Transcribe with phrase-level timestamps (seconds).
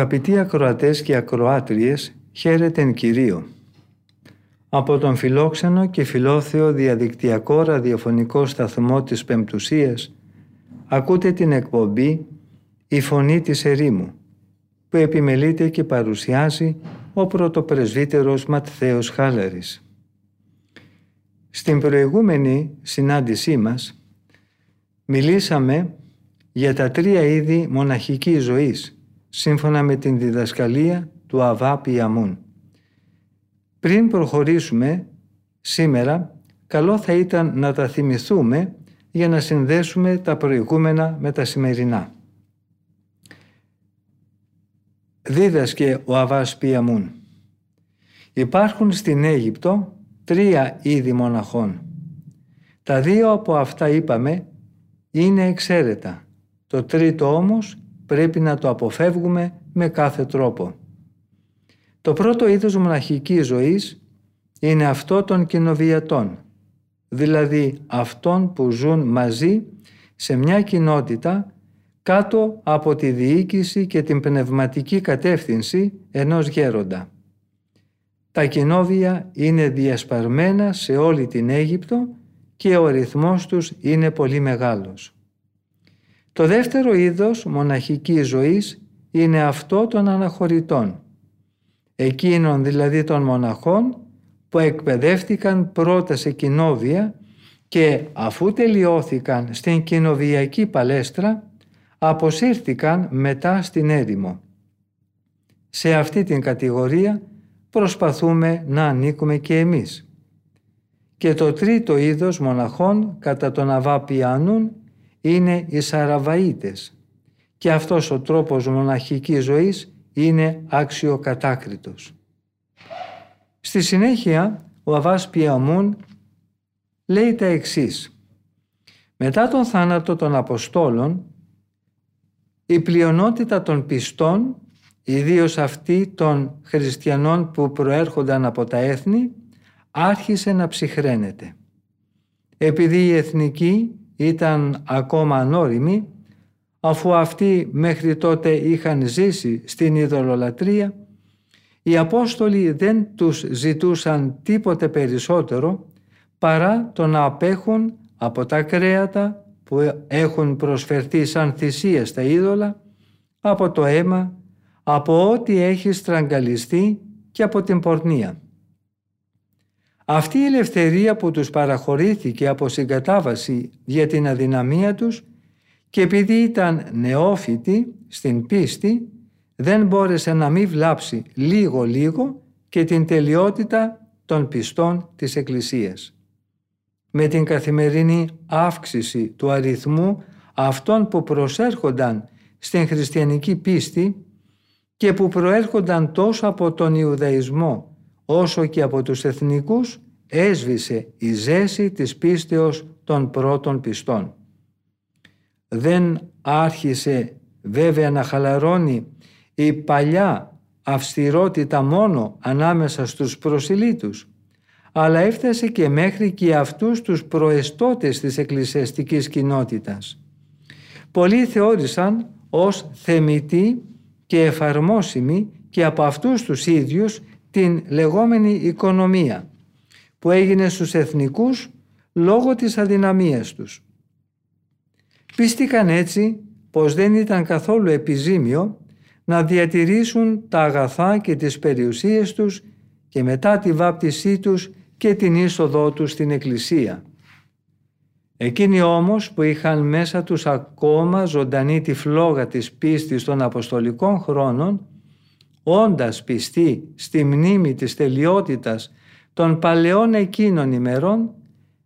[0.00, 3.46] Αγαπητοί ακροατές και ακροάτριες, χαίρετε εν Κυρίω.
[4.68, 10.14] Από τον φιλόξενο και φιλόθεο διαδικτυακό ραδιοφωνικό σταθμό της Πεμπτουσίας
[10.86, 12.26] ακούτε την εκπομπή
[12.88, 14.12] «Η Φωνή της Ερήμου»
[14.88, 16.76] που επιμελείται και παρουσιάζει
[17.12, 19.84] ο πρωτοπρεσβύτερος Ματθαίος Χάλαρης.
[21.50, 24.02] Στην προηγούμενη συνάντησή μας
[25.04, 25.94] μιλήσαμε
[26.52, 28.94] για τα τρία είδη μοναχικής ζωής
[29.30, 32.38] σύμφωνα με την διδασκαλία του Αβά Πιαμούν.
[33.80, 35.06] Πριν προχωρήσουμε
[35.60, 36.36] σήμερα,
[36.66, 38.74] καλό θα ήταν να τα θυμηθούμε
[39.10, 42.14] για να συνδέσουμε τα προηγούμενα με τα σημερινά.
[45.22, 47.10] Δίδασκε ο Αβάς Πιαμούν.
[48.32, 51.80] Υπάρχουν στην Αίγυπτο τρία είδη μοναχών.
[52.82, 54.46] Τα δύο από αυτά είπαμε
[55.10, 56.24] είναι εξαίρετα.
[56.66, 57.76] Το τρίτο όμως
[58.10, 60.74] πρέπει να το αποφεύγουμε με κάθε τρόπο.
[62.00, 64.02] Το πρώτο είδος μοναχικής ζωής
[64.60, 66.38] είναι αυτό των κοινοβιατών,
[67.08, 69.62] δηλαδή αυτών που ζουν μαζί
[70.16, 71.52] σε μια κοινότητα
[72.02, 77.10] κάτω από τη διοίκηση και την πνευματική κατεύθυνση ενός γέροντα.
[78.32, 82.08] Τα κοινόβια είναι διασπαρμένα σε όλη την Αίγυπτο
[82.56, 85.14] και ο ρυθμός τους είναι πολύ μεγάλος.
[86.32, 91.02] Το δεύτερο είδος μοναχικής ζωής είναι αυτό των αναχωρητών,
[91.96, 93.96] εκείνων δηλαδή των μοναχών
[94.48, 97.14] που εκπαιδεύτηκαν πρώτα σε κοινόβια
[97.68, 101.50] και αφού τελειώθηκαν στην κοινοβιακή παλέστρα
[101.98, 104.40] αποσύρθηκαν μετά στην έρημο.
[105.70, 107.22] Σε αυτή την κατηγορία
[107.70, 110.08] προσπαθούμε να ανήκουμε και εμείς.
[111.16, 114.70] Και το τρίτο είδος μοναχών κατά τον Αβά Πιάνουν
[115.20, 116.94] είναι οι Σαραβαΐτες
[117.58, 122.14] και αυτός ο τρόπος μοναχικής ζωής είναι αξιοκατάκριτος.
[123.60, 125.96] Στη συνέχεια ο Αβάς Πιαμούν
[127.06, 128.18] λέει τα εξής.
[129.16, 131.24] Μετά τον θάνατο των Αποστόλων
[132.66, 134.56] η πλειονότητα των πιστών,
[135.02, 139.30] ιδίως αυτοί των χριστιανών που προέρχονταν από τα έθνη,
[139.90, 141.54] άρχισε να ψυχραίνεται.
[142.58, 146.06] Επειδή οι εθνικοί ήταν ακόμα ανώριμοι,
[146.80, 150.94] αφού αυτοί μέχρι τότε είχαν ζήσει στην ειδωλολατρεία,
[151.82, 155.86] οι Απόστολοι δεν τους ζητούσαν τίποτε περισσότερο
[156.38, 162.80] παρά το να απέχουν από τα κρέατα που έχουν προσφερθεί σαν θυσία στα είδωλα,
[163.40, 164.32] από το αίμα,
[164.82, 167.00] από ό,τι έχει στραγγαλιστεί
[167.32, 168.40] και από την πορνεία.
[170.12, 175.22] Αυτή η ελευθερία που τους παραχωρήθηκε από συγκατάβαση για την αδυναμία τους
[175.90, 179.08] και επειδή ήταν νεόφυτοι στην πίστη,
[179.56, 186.16] δεν μπόρεσε να μην βλάψει λίγο-λίγο και την τελειότητα των πιστών της Εκκλησίας.
[187.10, 190.22] Με την καθημερινή αύξηση του αριθμού
[190.54, 192.28] αυτών που προσέρχονταν
[192.58, 194.24] στην χριστιανική πίστη
[194.96, 197.89] και που προέρχονταν τόσο από τον Ιουδαϊσμό
[198.32, 204.34] όσο και από τους εθνικούς έσβησε η ζέση της πίστεως των πρώτων πιστών.
[205.68, 209.06] Δεν άρχισε βέβαια να χαλαρώνει
[209.54, 214.28] η παλιά αυστηρότητα μόνο ανάμεσα στους προσιλήτους,
[214.92, 220.20] αλλά έφτασε και μέχρι και αυτούς τους προεστώτες της εκκλησιαστικής κοινότητας.
[221.10, 223.82] Πολλοί θεώρησαν ως θεμητή
[224.26, 227.20] και εφαρμόσιμη και από αυτούς τους ίδιους
[227.50, 229.50] την λεγόμενη οικονομία
[230.18, 231.70] που έγινε στους εθνικούς
[232.12, 233.84] λόγω της αδυναμίας τους.
[235.36, 236.38] Πίστηκαν έτσι
[236.70, 238.78] πως δεν ήταν καθόλου επιζήμιο
[239.24, 242.62] να διατηρήσουν τα αγαθά και τις περιουσίες τους
[243.08, 247.02] και μετά τη βάπτισή τους και την είσοδό τους στην Εκκλησία.
[248.36, 254.86] Εκείνοι όμως που είχαν μέσα τους ακόμα ζωντανή τη φλόγα της πίστης των Αποστολικών χρόνων
[255.70, 258.92] όντας πιστοί στη μνήμη της τελειότητας
[259.32, 261.34] των παλαιών εκείνων ημερών,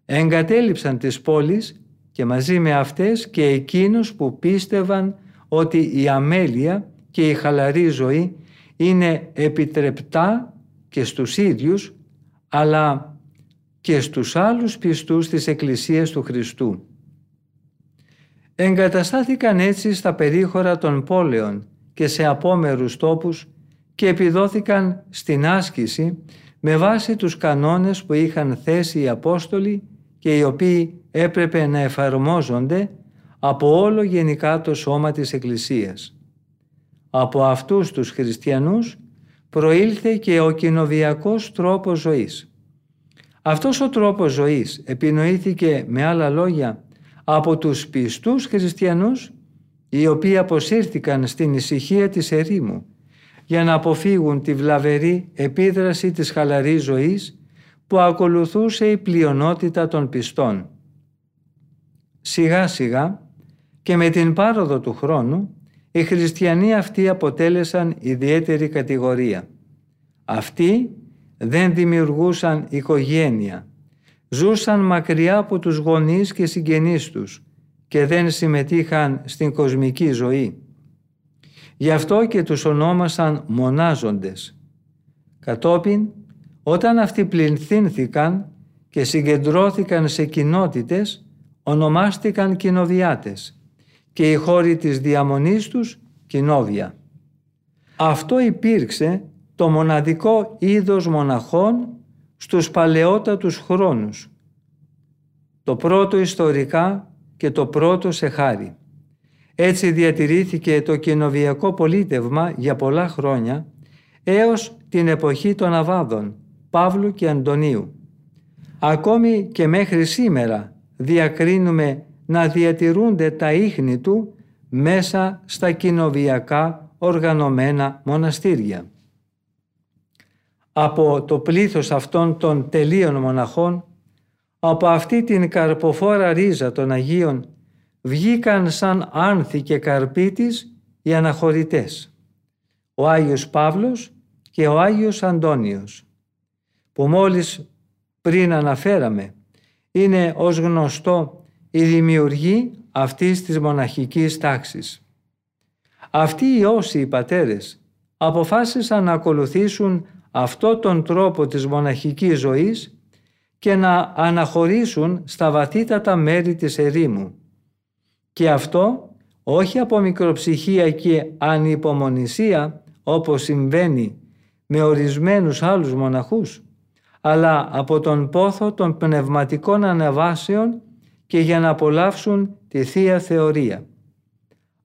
[0.04, 1.80] εγκατέλειψαν τις πόλεις
[2.12, 5.14] και μαζί με αυτές και εκείνους που πίστευαν
[5.48, 8.36] ότι η αμέλεια και η χαλαρή ζωή
[8.76, 10.54] είναι επιτρεπτά
[10.88, 11.94] και στους ίδιους
[12.48, 13.16] αλλά
[13.80, 16.86] και στους άλλους πιστούς της Εκκλησίας του Χριστού.
[18.54, 23.46] Εγκαταστάθηκαν έτσι στα περίχωρα των πόλεων και σε απόμερους τόπους
[23.94, 26.18] και επιδόθηκαν στην άσκηση
[26.60, 29.82] με βάση τους κανόνες που είχαν θέσει οι Απόστολοι
[30.18, 32.90] και οι οποίοι έπρεπε να εφαρμόζονται
[33.38, 36.16] από όλο γενικά το σώμα της Εκκλησίας.
[37.10, 38.96] Από αυτούς τους χριστιανούς
[39.50, 42.52] προήλθε και ο κοινοβιακός τρόπος ζωής.
[43.42, 46.84] Αυτός ο τρόπος ζωής επινοήθηκε με άλλα λόγια
[47.24, 49.32] από τους πιστούς χριστιανούς
[49.88, 52.86] οι οποίοι αποσύρθηκαν στην ησυχία της ερήμου
[53.44, 57.38] για να αποφύγουν τη βλαβερή επίδραση της χαλαρής ζωής
[57.86, 60.68] που ακολουθούσε η πλειονότητα των πιστών.
[62.20, 63.22] Σιγά σιγά
[63.82, 65.56] και με την πάροδο του χρόνου
[65.90, 69.48] οι χριστιανοί αυτοί αποτέλεσαν ιδιαίτερη κατηγορία.
[70.24, 70.90] Αυτοί
[71.36, 73.66] δεν δημιουργούσαν οικογένεια,
[74.28, 77.42] ζούσαν μακριά από τους γονείς και συγγενείς τους
[77.88, 80.63] και δεν συμμετείχαν στην κοσμική ζωή.
[81.76, 84.58] Γι' αυτό και τους ονόμασαν μονάζοντες.
[85.38, 86.08] Κατόπιν,
[86.62, 88.52] όταν αυτοί πληθύνθηκαν
[88.88, 91.26] και συγκεντρώθηκαν σε κοινότητες,
[91.62, 93.60] ονομάστηκαν κοινοβιάτες
[94.12, 96.94] και οι χώροι της διαμονής τους κοινόβια.
[97.96, 99.24] Αυτό υπήρξε
[99.54, 101.88] το μοναδικό είδος μοναχών
[102.36, 104.28] στους παλαιότατους χρόνους.
[105.62, 108.76] Το πρώτο ιστορικά και το πρώτο σε χάρη.
[109.54, 113.66] Έτσι διατηρήθηκε το κοινοβιακό πολίτευμα για πολλά χρόνια
[114.24, 116.34] έως την εποχή των Αβάδων,
[116.70, 117.94] Παύλου και Αντωνίου.
[118.78, 124.34] Ακόμη και μέχρι σήμερα διακρίνουμε να διατηρούνται τα ίχνη του
[124.68, 128.84] μέσα στα κοινοβιακά οργανωμένα μοναστήρια.
[130.72, 133.84] Από το πλήθος αυτών των τελείων μοναχών,
[134.58, 137.48] από αυτή την καρποφόρα ρίζα των Αγίων,
[138.06, 140.72] βγήκαν σαν άνθη και καρπί της
[141.02, 142.14] οι αναχωρητές,
[142.94, 144.12] ο Άγιος Παύλος
[144.50, 146.06] και ο Άγιος Αντώνιος,
[146.92, 147.68] που μόλις
[148.20, 149.34] πριν αναφέραμε,
[149.90, 155.06] είναι ως γνωστό η δημιουργή αυτής της μοναχικής τάξης.
[156.10, 157.82] Αυτοί οι όσοι πατέρες
[158.16, 162.98] αποφάσισαν να ακολουθήσουν αυτό τον τρόπο της μοναχικής ζωής
[163.58, 167.38] και να αναχωρήσουν στα βαθύτατα μέρη της ερήμου.
[168.34, 169.08] Και αυτό
[169.42, 174.18] όχι από μικροψυχία και ανυπομονησία όπως συμβαίνει
[174.66, 176.62] με ορισμένους άλλους μοναχούς,
[177.20, 180.80] αλλά από τον πόθο των πνευματικών αναβάσεων
[181.26, 183.86] και για να απολαύσουν τη Θεία Θεωρία.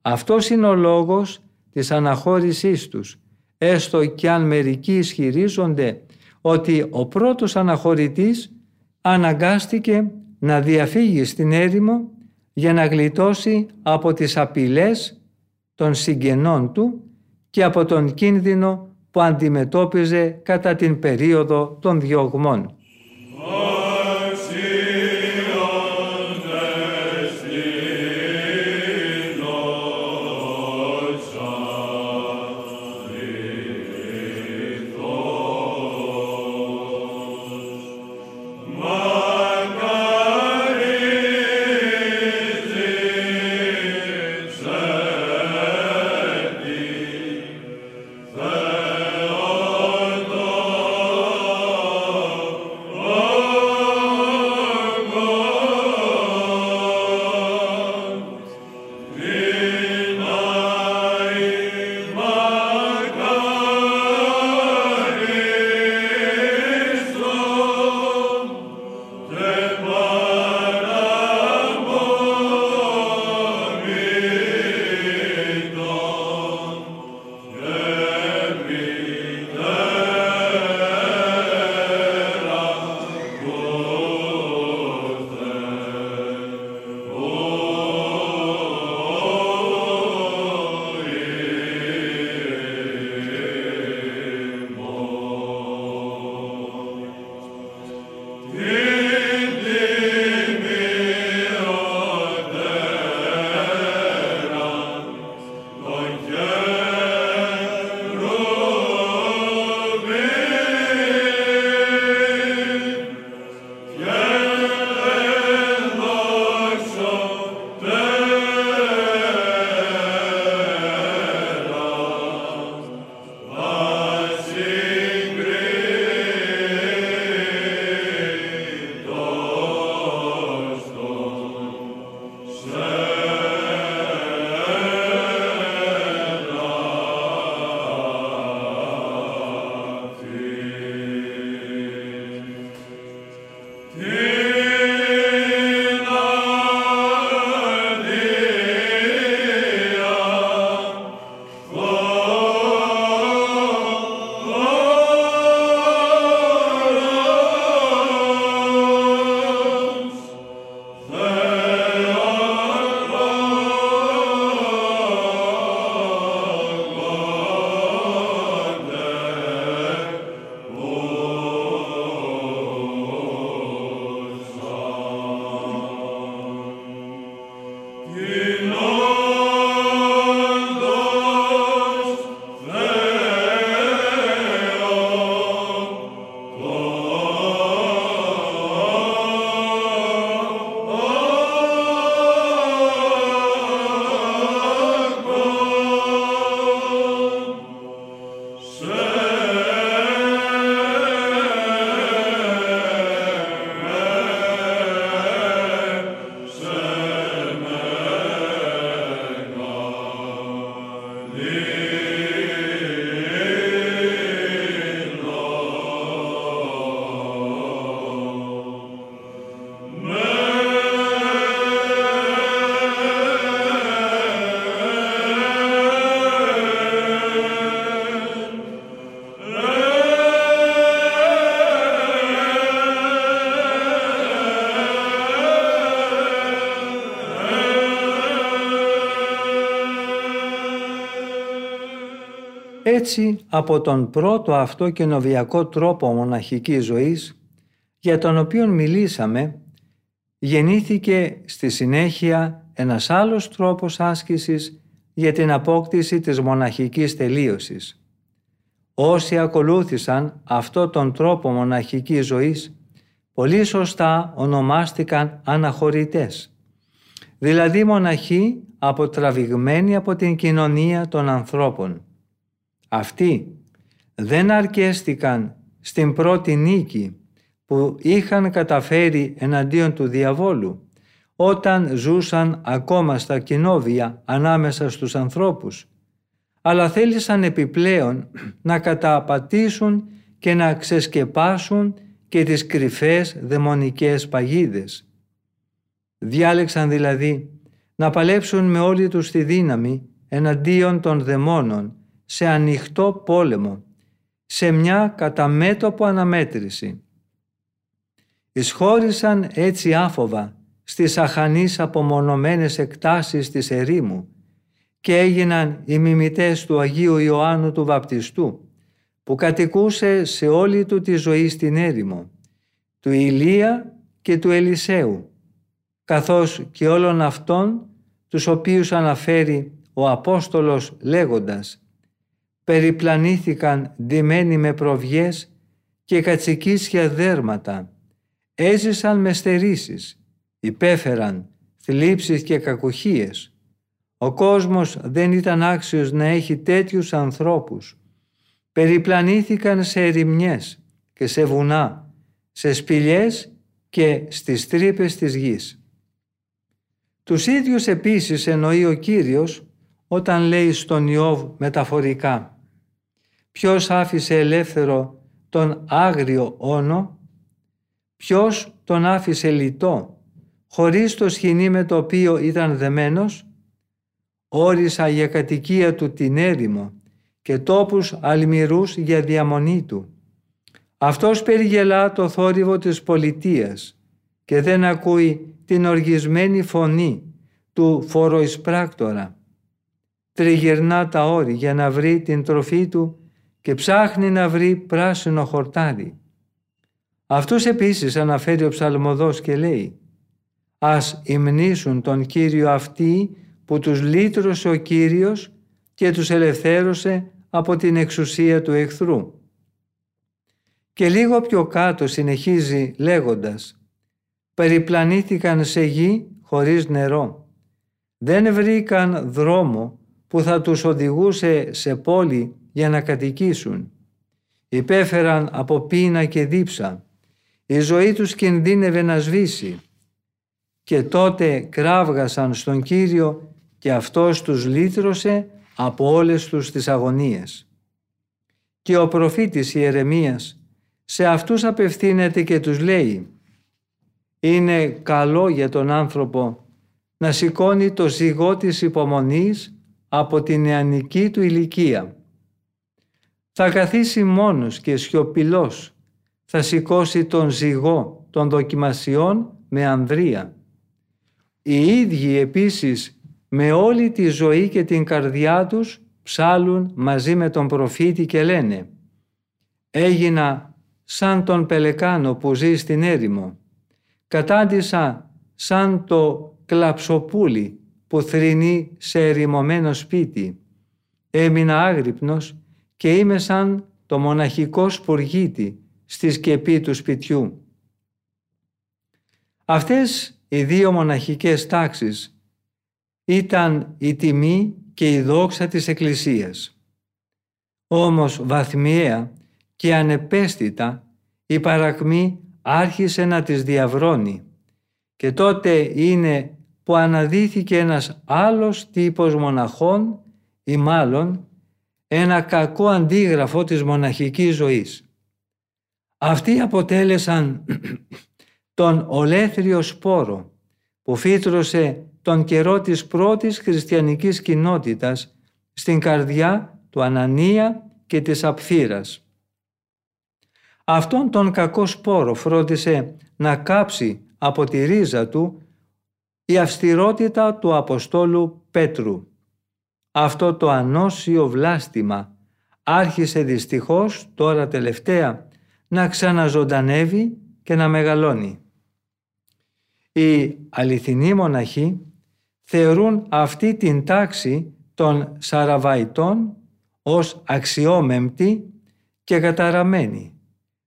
[0.02, 3.20] Αυτός είναι ο λόγος της αναχώρησής τους,
[3.58, 6.00] έστω και αν μερικοί ισχυρίζονται
[6.40, 8.52] ότι ο πρώτος αναχωρητής
[9.00, 12.10] αναγκάστηκε να διαφύγει στην έρημο
[12.52, 15.20] για να γλιτώσει από τις απειλές
[15.74, 17.02] των συγγενών του
[17.50, 22.74] και από τον κίνδυνο που αντιμετώπιζε κατά την περίοδο των διωγμών.
[243.00, 247.40] Έτσι από τον πρώτο αυτό καινοβιακό τρόπο μοναχικής ζωής
[247.98, 249.60] για τον οποίο μιλήσαμε
[250.38, 254.80] γεννήθηκε στη συνέχεια ένας άλλος τρόπος άσκησης
[255.14, 258.04] για την απόκτηση της μοναχικής τελείωσης.
[258.94, 262.76] Όσοι ακολούθησαν αυτό τον τρόπο μοναχικής ζωής
[263.32, 266.54] πολύ σωστά ονομάστηκαν αναχωρητές,
[267.38, 272.04] δηλαδή μοναχοί αποτραβηγμένοι από την κοινωνία των ανθρώπων.
[272.92, 273.58] Αυτοί
[274.14, 277.16] δεν αρκέστηκαν στην πρώτη νίκη
[277.64, 280.88] που είχαν καταφέρει εναντίον του διαβόλου
[281.36, 285.88] όταν ζούσαν ακόμα στα κοινόβια ανάμεσα στους ανθρώπους
[286.60, 288.28] αλλά θέλησαν επιπλέον
[288.62, 290.04] να καταπατήσουν
[290.38, 291.94] και να ξεσκεπάσουν
[292.28, 295.08] και τις κρυφές δαιμονικές παγίδες.
[296.18, 297.50] Διάλεξαν δηλαδή
[297.94, 301.94] να παλέψουν με όλη τους τη δύναμη εναντίον των δαιμόνων
[302.32, 303.82] σε ανοιχτό πόλεμο,
[304.46, 307.02] σε μια καταμέτωπο αναμέτρηση.
[308.52, 314.28] Εισχώρησαν έτσι άφοβα στις αχανείς απομονωμένες εκτάσεις της ερήμου
[315.00, 318.68] και έγιναν οι μιμητές του Αγίου Ιωάννου του Βαπτιστού
[319.22, 322.30] που κατοικούσε σε όλη του τη ζωή στην έρημο,
[323.00, 325.30] του Ηλία και του Ελισέου,
[326.04, 327.86] καθώς και όλων αυτών
[328.28, 331.80] τους οποίους αναφέρει ο Απόστολος λέγοντας
[332.70, 335.52] περιπλανήθηκαν ντυμένοι με προβιές
[336.04, 337.92] και κατσικίσια δέρματα,
[338.54, 340.20] έζησαν με στερήσεις,
[340.60, 343.54] υπέφεραν θλίψεις και κακουχίες.
[344.18, 347.98] Ο κόσμος δεν ήταν άξιος να έχει τέτοιους ανθρώπους.
[348.72, 352.14] Περιπλανήθηκαν σε ερημιές και σε βουνά,
[352.52, 353.52] σε σπηλιές
[353.88, 355.82] και στις τρύπες της γης.
[357.22, 359.66] Τους ίδιους επίσης εννοεί ο Κύριος
[360.08, 362.54] όταν λέει στον Ιώβ μεταφορικά
[363.52, 367.18] Ποιος άφησε ελεύθερο τον άγριο όνο,
[368.16, 370.20] ποιος τον άφησε λιτό,
[370.68, 373.46] χωρίς το σχοινί με το οποίο ήταν δεμένος,
[374.48, 376.92] όρισα για κατοικία του την έρημο
[377.42, 380.08] και τόπους αλμυρούς για διαμονή του.
[380.98, 384.00] Αυτός περιγελά το θόρυβο της πολιτείας
[384.44, 387.22] και δεν ακούει την οργισμένη φωνή
[387.72, 389.36] του φοροεισπράκτορα.
[390.32, 393.19] Τριγυρνά τα όρη για να βρει την τροφή του
[393.60, 396.18] και ψάχνει να βρει πράσινο χορτάρι.
[397.26, 399.98] Αυτούς επίσης αναφέρει ο ψαλμοδός και λέει
[400.78, 405.52] «Ας υμνήσουν τον Κύριο αυτοί που τους λύτρωσε ο Κύριος
[405.94, 409.34] και τους ελευθέρωσε από την εξουσία του εχθρού».
[410.92, 413.78] Και λίγο πιο κάτω συνεχίζει λέγοντας
[414.54, 417.48] «Περιπλανήθηκαν σε γη χωρίς νερό.
[418.18, 419.98] Δεν βρήκαν δρόμο
[420.28, 423.90] που θα τους οδηγούσε σε πόλη για να κατοικήσουν.
[424.68, 427.04] Υπέφεραν από πείνα και δίψα.
[427.66, 429.80] Η ζωή τους κινδύνευε να σβήσει.
[430.82, 437.68] Και τότε κράβγασαν στον Κύριο και Αυτός τους λύτρωσε από όλες τους τις αγωνίες.
[438.82, 440.60] Και ο προφήτης Ιερεμίας
[441.04, 443.28] σε αυτούς απευθύνεται και τους λέει
[444.40, 446.64] «Είναι καλό για τον άνθρωπο
[447.16, 449.74] να σηκώνει το ζυγό της υπομονής
[450.08, 452.19] από την νεανική του ηλικία
[453.62, 455.94] θα καθίσει μόνος και σιωπηλός,
[456.44, 460.56] θα σηκώσει τον ζυγό των δοκιμασιών με ανδρεία.
[461.62, 467.66] Οι ίδιοι επίσης με όλη τη ζωή και την καρδιά τους ψάλουν μαζί με τον
[467.66, 468.88] προφήτη και λένε
[469.90, 470.74] «Έγινα
[471.04, 473.58] σαν τον πελεκάνο που ζει στην έρημο,
[474.28, 480.60] κατάντησα σαν το κλαψοπούλι που θρυνεί σε ερημωμένο σπίτι.
[481.30, 482.59] Έμεινα άγρυπνος
[483.00, 487.64] και είμαι σαν το μοναχικό σπουργίτη στη σκεπή του σπιτιού.
[489.64, 492.40] Αυτές οι δύο μοναχικές τάξεις
[493.24, 496.78] ήταν η τιμή και η δόξα της Εκκλησίας.
[497.86, 499.32] Όμως βαθμιαία
[499.76, 501.06] και ανεπαίσθητα
[501.46, 504.42] η παρακμή άρχισε να τις διαβρώνει
[505.16, 510.20] και τότε είναι που αναδύθηκε ένας άλλος τύπος μοναχών
[510.64, 511.44] ή μάλλον
[512.12, 515.04] ένα κακό αντίγραφο της μοναχικής ζωής.
[516.18, 517.64] Αυτοί αποτέλεσαν
[518.74, 520.52] τον ολέθριο σπόρο
[521.02, 525.34] που φύτρωσε τον καιρό της πρώτης χριστιανικής κοινότητας
[525.72, 529.26] στην καρδιά του Ανανία και της Απφύρας.
[530.84, 535.62] Αυτόν τον κακό σπόρο φρόντισε να κάψει από τη ρίζα του
[536.44, 539.29] η αυστηρότητα του Αποστόλου Πέτρου.
[540.10, 542.36] Αυτό το ανώσιο βλάστημα
[542.82, 545.48] άρχισε δυστυχώς τώρα τελευταία
[545.88, 548.58] να ξαναζωντανεύει και να μεγαλώνει.
[550.12, 552.00] Οι αληθινοί μοναχοί
[552.62, 556.56] θεωρούν αυτή την τάξη των Σαραβαϊτών
[557.02, 558.64] ως αξιόμεμπτη
[559.24, 560.34] και καταραμένη.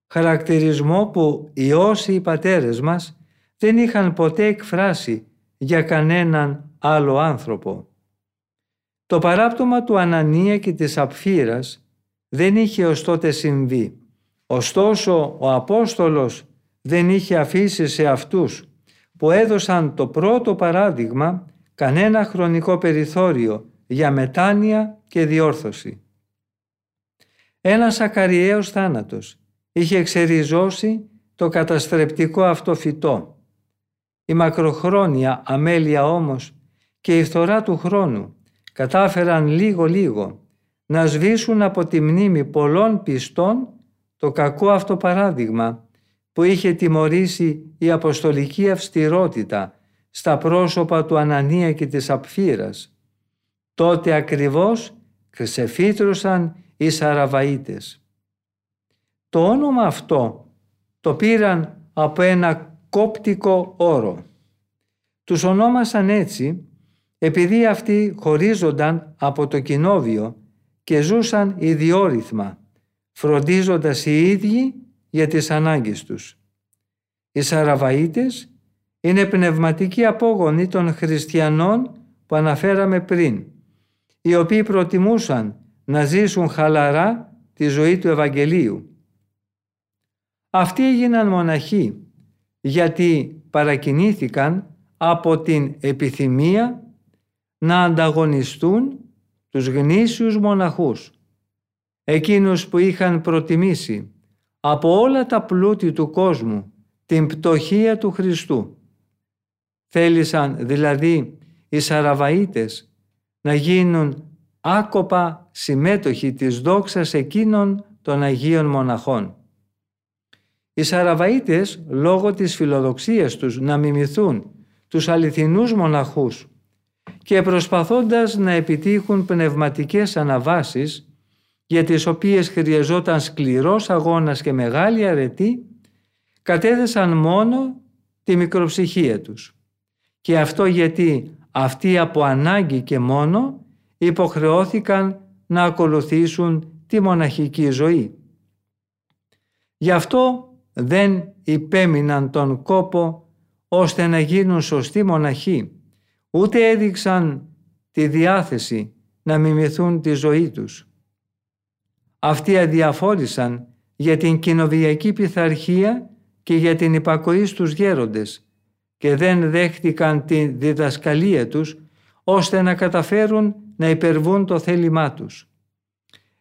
[0.07, 3.17] Χαρακτηρισμό που οι όσοι οι πατέρες μας
[3.57, 7.87] δεν είχαν ποτέ εκφράσει για κανέναν άλλο άνθρωπο.
[9.13, 11.85] Το παράπτωμα του Ανανία και της Απφύρας
[12.29, 13.97] δεν είχε ως τότε συμβεί.
[14.45, 16.43] Ωστόσο ο Απόστολος
[16.81, 18.63] δεν είχε αφήσει σε αυτούς
[19.17, 21.45] που έδωσαν το πρώτο παράδειγμα
[21.75, 26.01] κανένα χρονικό περιθώριο για μετάνοια και διόρθωση.
[27.61, 29.39] Ένας ακαριαίος θάνατος
[29.71, 33.37] είχε εξεριζώσει το καταστρεπτικό αυτό φυτό.
[34.25, 36.55] Η μακροχρόνια αμέλεια όμως
[37.01, 38.35] και η φθορά του χρόνου
[38.73, 40.39] κατάφεραν λίγο-λίγο
[40.85, 43.67] να σβήσουν από τη μνήμη πολλών πιστών
[44.17, 45.87] το κακό αυτό παράδειγμα
[46.33, 52.97] που είχε τιμωρήσει η αποστολική αυστηρότητα στα πρόσωπα του Ανανία και της Απφύρας.
[53.73, 54.93] Τότε ακριβώς
[55.29, 58.01] ξεφύτρωσαν οι Σαραβαΐτες.
[59.29, 60.47] Το όνομα αυτό
[60.99, 64.25] το πήραν από ένα κόπτικο όρο.
[65.23, 66.67] Τους ονόμασαν έτσι
[67.25, 70.35] επειδή αυτοί χωρίζονταν από το κοινόβιο
[70.83, 72.57] και ζούσαν ιδιόρυθμα,
[73.11, 74.73] φροντίζοντας οι ίδιοι
[75.09, 76.37] για τις ανάγκες τους.
[77.31, 78.49] Οι Σαραβαΐτες
[78.99, 81.91] είναι πνευματικοί απόγονοι των χριστιανών
[82.25, 83.45] που αναφέραμε πριν,
[84.21, 85.55] οι οποίοι προτιμούσαν
[85.85, 88.97] να ζήσουν χαλαρά τη ζωή του Ευαγγελίου.
[90.49, 91.97] Αυτοί έγιναν μοναχοί
[92.61, 96.77] γιατί παρακινήθηκαν από την επιθυμία
[97.63, 98.99] να ανταγωνιστούν
[99.49, 101.11] τους γνήσιους μοναχούς,
[102.03, 104.11] εκείνους που είχαν προτιμήσει
[104.59, 106.73] από όλα τα πλούτη του κόσμου
[107.05, 108.77] την πτωχία του Χριστού.
[109.87, 111.37] Θέλησαν δηλαδή
[111.69, 112.89] οι Σαραβαΐτες
[113.41, 119.35] να γίνουν άκοπα συμμέτοχοι της δόξας εκείνων των Αγίων Μοναχών.
[120.73, 124.51] Οι Σαραβαΐτες λόγω της φιλοδοξίας τους να μιμηθούν
[124.87, 126.47] τους αληθινούς μοναχούς
[127.23, 131.07] και προσπαθώντας να επιτύχουν πνευματικές αναβάσεις
[131.65, 135.65] για τις οποίες χρειαζόταν σκληρός αγώνας και μεγάλη αρετή
[136.41, 137.75] κατέθεσαν μόνο
[138.23, 139.55] τη μικροψυχία τους.
[140.21, 143.65] Και αυτό γιατί αυτοί από ανάγκη και μόνο
[143.97, 148.17] υποχρεώθηκαν να ακολουθήσουν τη μοναχική ζωή.
[149.77, 153.27] Γι' αυτό δεν υπέμειναν τον κόπο
[153.67, 155.71] ώστε να γίνουν σωστοί μοναχοί,
[156.35, 157.47] ούτε έδειξαν
[157.91, 158.93] τη διάθεση
[159.23, 160.87] να μιμηθούν τη ζωή τους.
[162.19, 166.09] Αυτοί αδιαφόρησαν για την κοινοβιακή πειθαρχία
[166.43, 168.47] και για την υπακοή στους γέροντες
[168.97, 171.77] και δεν δέχτηκαν τη διδασκαλία τους
[172.23, 175.49] ώστε να καταφέρουν να υπερβούν το θέλημά τους.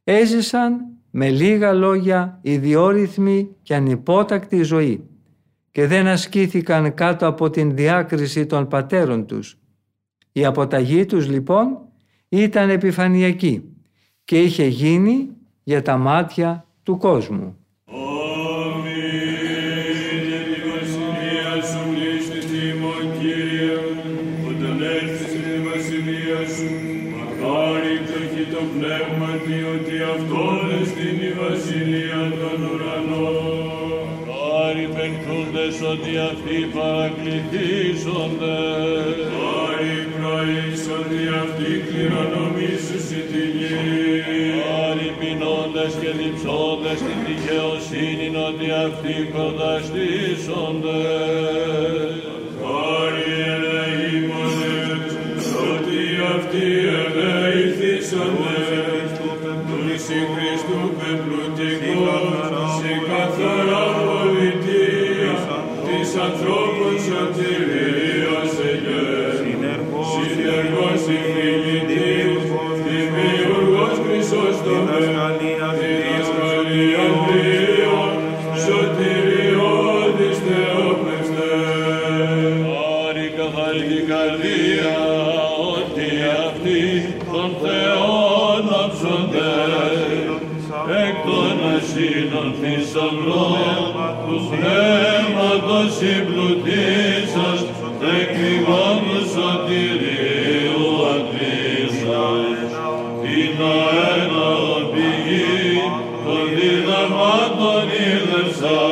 [0.05, 5.09] Έζησαν με λίγα λόγια ιδιόρυθμη και ανυπότακτη ζωή
[5.70, 9.62] και δεν ασκήθηκαν κάτω από την διάκριση των πατέρων τους.
[10.32, 11.78] Η αποταγή τους λοιπόν
[12.28, 13.62] ήταν επιφανειακή
[14.24, 15.28] και είχε γίνει
[15.62, 17.56] για τα μάτια του κόσμου.
[35.92, 39.62] ότι αυτοί παρακληθίζονται
[42.02, 43.76] κληρονομής σου στη τη γη.
[44.90, 51.00] Αλληπινώντας και διψώντας την δικαιοσύνη ότι αυτοί προταστήσονται.
[93.29, 97.61] λαμπρό πνεύματος συμπλουτίσας
[98.01, 102.70] τέκνημα του σωτηρίου αντίσας.
[103.22, 104.51] Την αένα
[104.92, 105.81] πηγή
[106.25, 108.91] των διδαγμάτων ήλευσας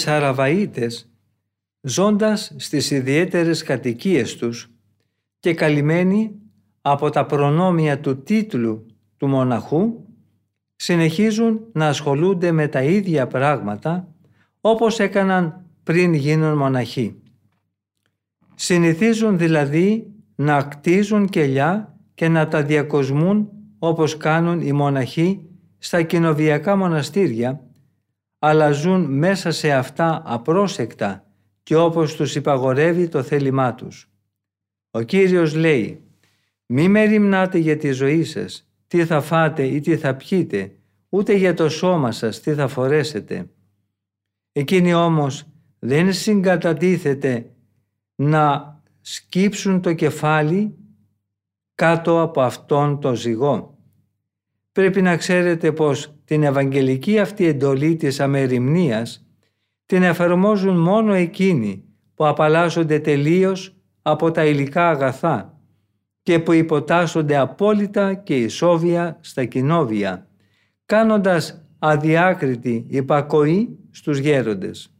[0.00, 1.08] οι Σαραβαΐτες
[1.80, 4.70] ζώντας στις ιδιαίτερες κατοικίες τους
[5.40, 6.34] και καλυμμένοι
[6.82, 8.86] από τα προνόμια του τίτλου
[9.16, 10.04] του μοναχού
[10.76, 14.08] συνεχίζουν να ασχολούνται με τα ίδια πράγματα
[14.60, 17.22] όπως έκαναν πριν γίνουν μοναχοί.
[18.54, 26.76] Συνηθίζουν δηλαδή να κτίζουν κελιά και να τα διακοσμούν όπως κάνουν οι μοναχοί στα κοινοβιακά
[26.76, 27.69] μοναστήρια,
[28.42, 31.26] αλλά ζουν μέσα σε αυτά απρόσεκτα
[31.62, 34.10] και όπως τους υπαγορεύει το θέλημά τους.
[34.90, 36.04] Ο Κύριος λέει
[36.66, 40.76] «Μη με ρημνάτε για τη ζωή σας, τι θα φάτε ή τι θα πιείτε,
[41.08, 43.50] ούτε για το σώμα σας τι θα φορέσετε».
[44.52, 45.46] Εκείνοι όμως
[45.78, 47.50] δεν συγκατατίθεται
[48.14, 50.74] να σκύψουν το κεφάλι
[51.74, 53.78] κάτω από αυτόν το ζυγό.
[54.72, 59.26] Πρέπει να ξέρετε πως την Ευαγγελική αυτή εντολή της αμεριμνίας
[59.86, 65.60] την εφαρμόζουν μόνο εκείνοι που απαλλάσσονται τελείως από τα υλικά αγαθά
[66.22, 70.28] και που υποτάσσονται απόλυτα και ισόβια στα κοινόβια,
[70.86, 74.94] κάνοντας αδιάκριτη υπακοή στους γέροντες.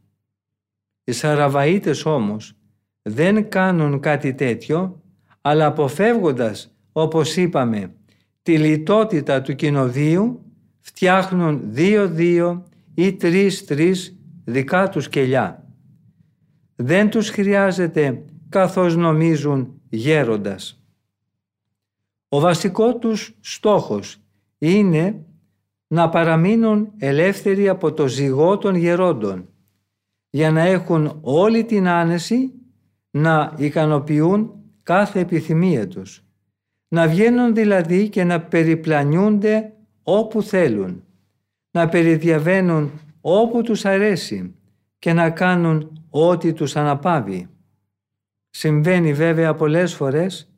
[1.03, 2.53] Οι Σαραβαΐτες όμως
[3.01, 5.01] δεν κάνουν κάτι τέτοιο,
[5.41, 7.95] αλλά αποφεύγοντας, όπως είπαμε,
[8.41, 10.45] τη λιτότητα του κοινοβίου,
[10.79, 15.67] φτιάχνουν δύο-δύο ή τρεις-τρεις δικά τους κελιά.
[16.75, 20.83] Δεν τους χρειάζεται καθώς νομίζουν γέροντας.
[22.29, 24.17] Ο βασικός τους στόχος
[24.57, 25.25] είναι
[25.87, 29.49] να παραμείνουν ελεύθεροι από το ζυγό των γερόντων
[30.29, 32.51] για να έχουν όλη την άνεση
[33.11, 34.51] να ικανοποιούν
[34.83, 36.25] κάθε επιθυμία τους.
[36.93, 39.73] Να βγαίνουν δηλαδή και να περιπλανιούνται
[40.03, 41.03] όπου θέλουν.
[41.71, 44.55] Να περιδιαβαίνουν όπου τους αρέσει
[44.99, 47.47] και να κάνουν ό,τι τους αναπάβει.
[48.49, 50.51] Συμβαίνει βέβαια πολλές φορές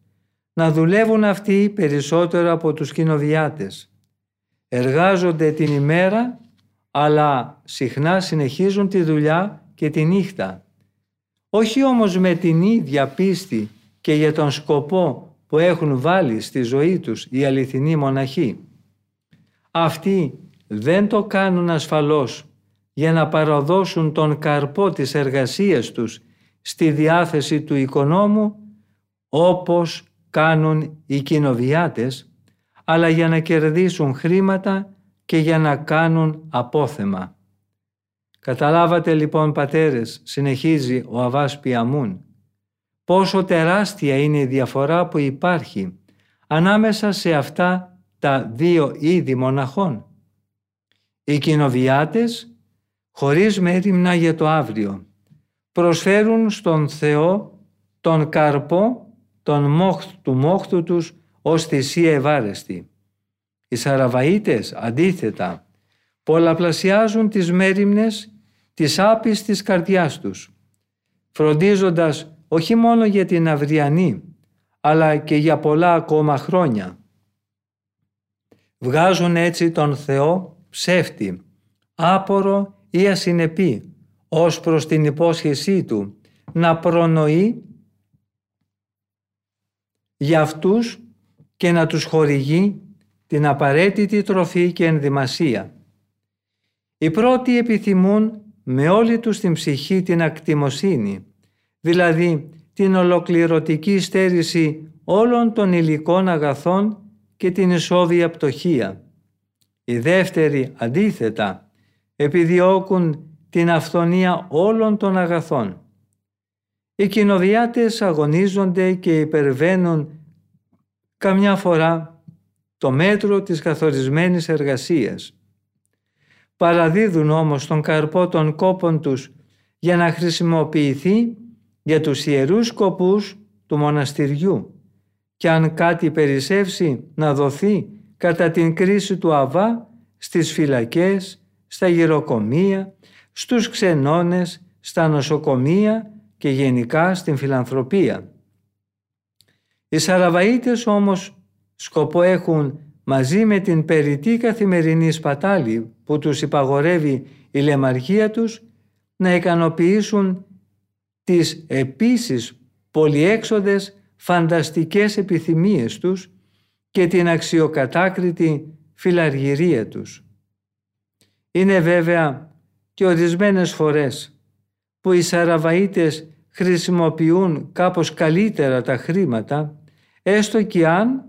[0.54, 3.92] να δουλεύουν αυτοί περισσότερο από τους κοινοβιάτες.
[4.68, 6.40] Εργάζονται την ημέρα
[6.92, 10.66] αλλά συχνά συνεχίζουν τη δουλειά και τη νύχτα.
[11.50, 13.70] Όχι όμως με την ίδια πίστη
[14.02, 18.60] και για τον σκοπό που έχουν βάλει στη ζωή τους οι αληθινοί μοναχοί.
[19.72, 22.46] Αυτοί δεν το κάνουν ασφαλώς
[22.94, 26.22] για να παραδώσουν τον καρπό της εργασίας τους
[26.62, 28.56] στη διάθεση του οικονόμου
[29.30, 32.32] όπως κάνουν οι κοινοβιάτες
[32.84, 34.94] αλλά για να κερδίσουν χρήματα
[35.26, 37.36] και για να κάνουν απόθεμα.
[38.40, 42.26] Καταλάβατε λοιπόν πατέρες, συνεχίζει ο Αβάς Πιαμούν,
[43.04, 46.00] πόσο τεράστια είναι η διαφορά που υπάρχει
[46.48, 50.06] ανάμεσα σε αυτά τα δύο είδη μοναχών.
[51.24, 52.56] Οι κοινοβιάτες
[53.12, 55.06] χωρίς μέρημνα για το αύριο.
[55.72, 57.60] Προσφέρουν στον Θεό
[58.02, 59.08] τον καρπό
[59.44, 62.90] τον μόχ, του μόχτου τους ως θυσία ευάρεστη.
[63.68, 65.68] Οι Σαραβαΐτες αντίθετα
[66.24, 68.34] πολλαπλασιάζουν τις μέρημνες
[68.74, 70.54] της άπιστης καρδιάς τους,
[71.32, 74.22] φροντίζοντας όχι μόνο για την αυριανή,
[74.80, 76.98] αλλά και για πολλά ακόμα χρόνια.
[78.78, 81.42] Βγάζουν έτσι τον Θεό ψεύτη,
[81.96, 83.94] άπορο ή ασυνεπή
[84.28, 86.18] ως προς την υπόσχεσή του
[86.54, 87.64] να προνοεί
[90.18, 91.00] για αυτούς
[91.58, 92.82] και να τους χορηγεί
[93.28, 95.76] την απαραίτητη τροφή και ενδυμασία.
[96.98, 101.33] Οι πρώτοι επιθυμούν με όλη τους την ψυχή την ακτιμοσύνη,
[101.86, 106.98] δηλαδή την ολοκληρωτική στέρηση όλων των υλικών αγαθών
[107.38, 109.04] και την ισόβια πτωχία.
[109.84, 111.72] Οι δεύτεροι αντίθετα
[112.16, 115.82] επιδιώκουν την αυθονία όλων των αγαθών.
[116.96, 120.10] Οι κοινοβιάτες αγωνίζονται και υπερβαίνουν
[121.18, 122.24] καμιά φορά
[122.78, 125.38] το μέτρο της καθορισμένης εργασίας.
[126.58, 129.32] Παραδίδουν όμως τον καρπό των κόπων τους
[129.80, 131.38] για να χρησιμοποιηθεί
[131.84, 134.74] για τους ιερούς σκοπούς του μοναστηριού
[135.38, 142.94] και αν κάτι περισσεύσει να δοθεί κατά την κρίση του Αβά στις φυλακές, στα γυροκομεία,
[143.32, 148.32] στους ξενώνες, στα νοσοκομεία και γενικά στην φιλανθρωπία.
[149.90, 151.38] Οι Σαραβαΐτες όμως
[151.76, 158.62] σκοπό έχουν μαζί με την περιττή καθημερινή σπατάλη που τους υπαγορεύει η λεμαργία τους
[159.16, 160.46] να ικανοποιήσουν
[161.24, 162.60] τις επίσης
[162.92, 166.32] πολυέξοδες φανταστικές επιθυμίες τους
[166.92, 170.26] και την αξιοκατάκριτη φιλαργυρία τους.
[171.52, 172.52] Είναι βέβαια
[172.94, 174.38] και ορισμένες φορές
[175.02, 179.80] που οι Σαραβαΐτες χρησιμοποιούν κάπως καλύτερα τα χρήματα,
[180.22, 181.24] έστω και αν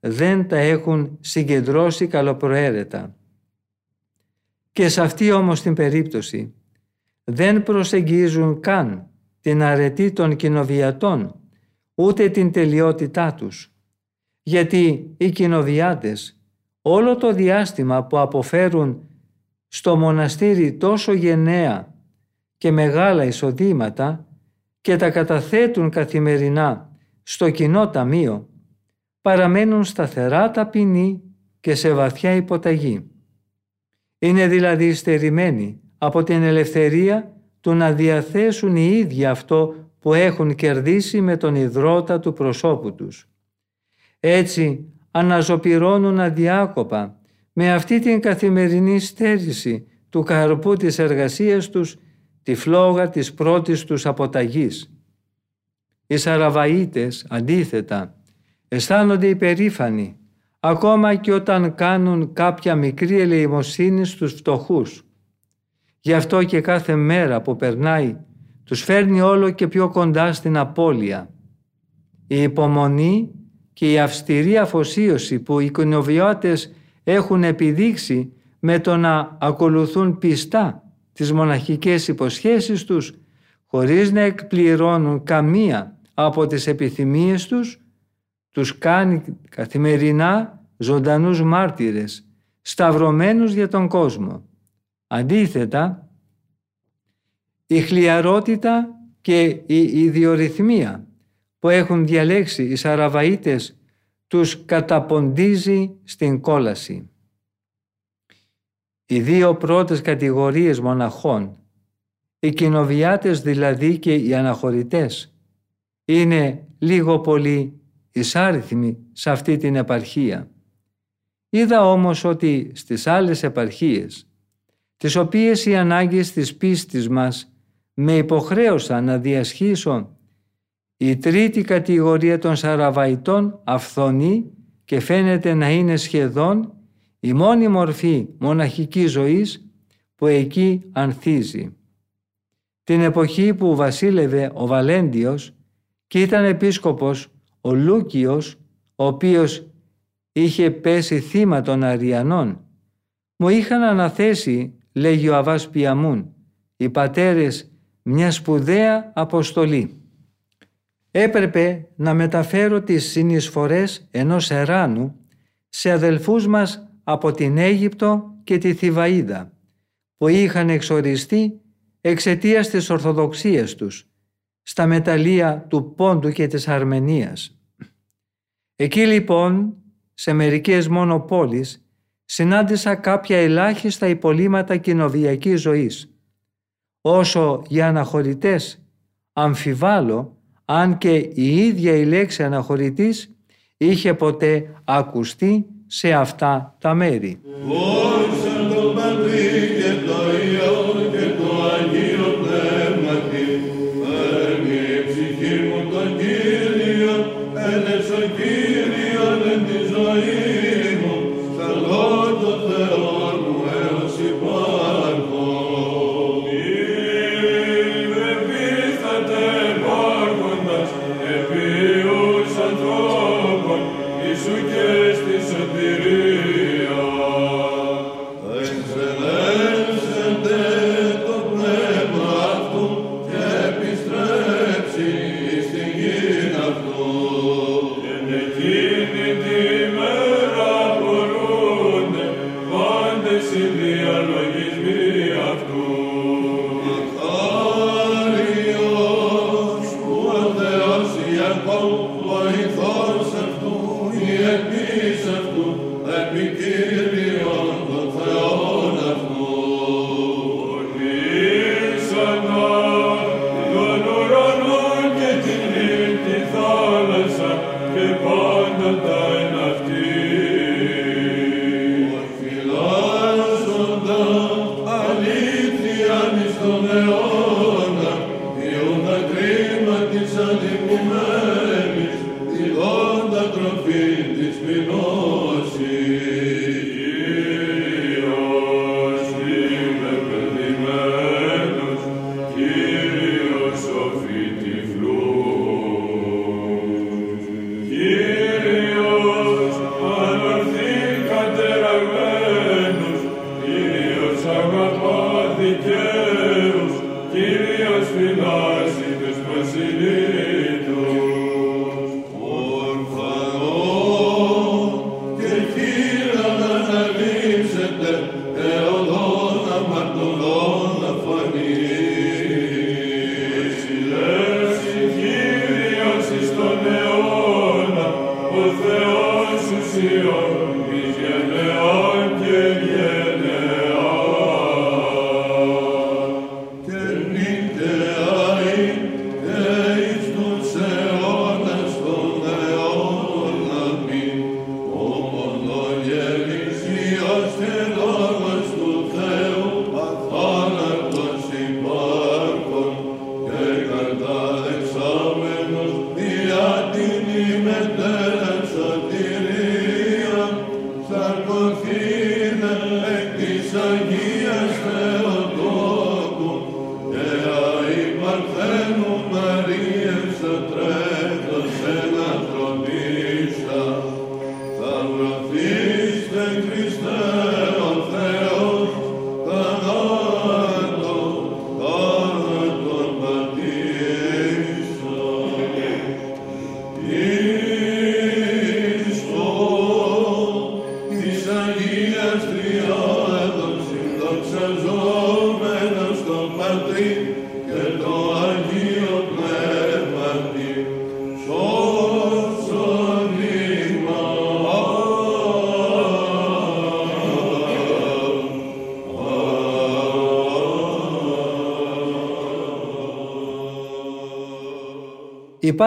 [0.00, 3.16] δεν τα έχουν συγκεντρώσει καλοπροαίρετα.
[4.72, 6.54] Και σε αυτή όμως την περίπτωση
[7.24, 9.09] δεν προσεγγίζουν καν
[9.40, 11.34] την αρετή των κοινοβιατών,
[11.94, 13.74] ούτε την τελειότητά τους.
[14.42, 16.40] Γιατί οι κοινοβιάτες
[16.82, 19.08] όλο το διάστημα που αποφέρουν
[19.68, 21.94] στο μοναστήρι τόσο γενναία
[22.56, 24.26] και μεγάλα εισοδήματα
[24.80, 26.90] και τα καταθέτουν καθημερινά
[27.22, 28.48] στο κοινό ταμείο,
[29.20, 31.22] παραμένουν σταθερά ταπεινοί
[31.60, 33.10] και σε βαθιά υποταγή.
[34.18, 41.20] Είναι δηλαδή στερημένοι από την ελευθερία του να διαθέσουν οι ίδιοι αυτό που έχουν κερδίσει
[41.20, 43.28] με τον ιδρώτα του προσώπου τους.
[44.20, 47.20] Έτσι αναζωπυρώνουν αδιάκοπα
[47.52, 51.96] με αυτή την καθημερινή στέρηση του καρπού της εργασίας τους
[52.42, 54.94] τη φλόγα της πρώτης τους αποταγής.
[56.06, 58.14] Οι Σαραβαΐτες, αντίθετα,
[58.68, 60.16] αισθάνονται υπερήφανοι
[60.60, 65.04] ακόμα και όταν κάνουν κάποια μικρή ελεημοσύνη στους φτωχούς.
[66.00, 68.16] Γι' αυτό και κάθε μέρα που περνάει
[68.64, 71.30] τους φέρνει όλο και πιο κοντά στην απώλεια.
[72.26, 73.30] Η υπομονή
[73.72, 76.72] και η αυστηρή αφοσίωση που οι κοινοβιώτες
[77.04, 80.82] έχουν επιδείξει με το να ακολουθούν πιστά
[81.12, 83.14] τις μοναχικές υποσχέσεις τους
[83.66, 87.80] χωρίς να εκπληρώνουν καμία από τις επιθυμίες τους
[88.50, 92.26] τους κάνει καθημερινά ζωντανούς μάρτυρες
[92.60, 94.49] σταυρωμένους για τον κόσμο.
[95.12, 96.08] Αντίθετα,
[97.66, 101.08] η χλιαρότητα και η ιδιορυθμία
[101.58, 103.76] που έχουν διαλέξει οι Σαραβαΐτες
[104.26, 107.10] τους καταποντίζει στην κόλαση.
[109.06, 111.56] Οι δύο πρώτες κατηγορίες μοναχών,
[112.38, 115.34] οι κοινοβιάτες δηλαδή και οι αναχωρητές,
[116.04, 120.50] είναι λίγο πολύ εισάριθμοι σε αυτή την επαρχία.
[121.48, 124.29] Είδα όμως ότι στις άλλες επαρχίες,
[125.00, 127.52] τις οποίες οι ανάγκες της πίστης μας
[127.94, 130.16] με υποχρέωσαν να διασχίσω
[130.96, 134.50] η τρίτη κατηγορία των Σαραβαϊτών αυθονεί
[134.84, 136.72] και φαίνεται να είναι σχεδόν
[137.20, 139.70] η μόνη μορφή μοναχικής ζωής
[140.14, 141.76] που εκεί ανθίζει.
[142.84, 145.54] Την εποχή που βασίλευε ο Βαλέντιος
[146.06, 147.28] και ήταν επίσκοπος
[147.60, 148.54] ο Λούκιος,
[148.94, 149.66] ο οποίος
[150.32, 152.64] είχε πέσει θύμα των Αριανών,
[153.36, 156.34] μου είχαν αναθέσει, λέγει ο Αβάς Πιαμούν,
[156.76, 157.70] οι πατέρες
[158.02, 160.00] μια σπουδαία αποστολή.
[161.10, 165.16] Έπρεπε να μεταφέρω τις συνεισφορές ενός εράνου
[165.68, 169.50] σε αδελφούς μας από την Αίγυπτο και τη Θηβαΐδα,
[170.16, 171.60] που είχαν εξοριστεί
[172.00, 174.10] εξαιτίας της Ορθοδοξίας τους,
[174.62, 177.60] στα μεταλλεία του Πόντου και της Αρμενίας.
[178.76, 179.74] Εκεί λοιπόν,
[180.14, 181.89] σε μερικές μόνο πόλεις,
[182.32, 186.10] συνάντησα κάποια ελάχιστα υπολείμματα κοινοβιακής ζωής.
[187.00, 188.82] Όσο για αναχωρητές,
[189.32, 193.30] αμφιβάλλω αν και η ίδια η λέξη αναχωρητής
[193.76, 197.40] είχε ποτέ ακουστεί σε αυτά τα μέρη.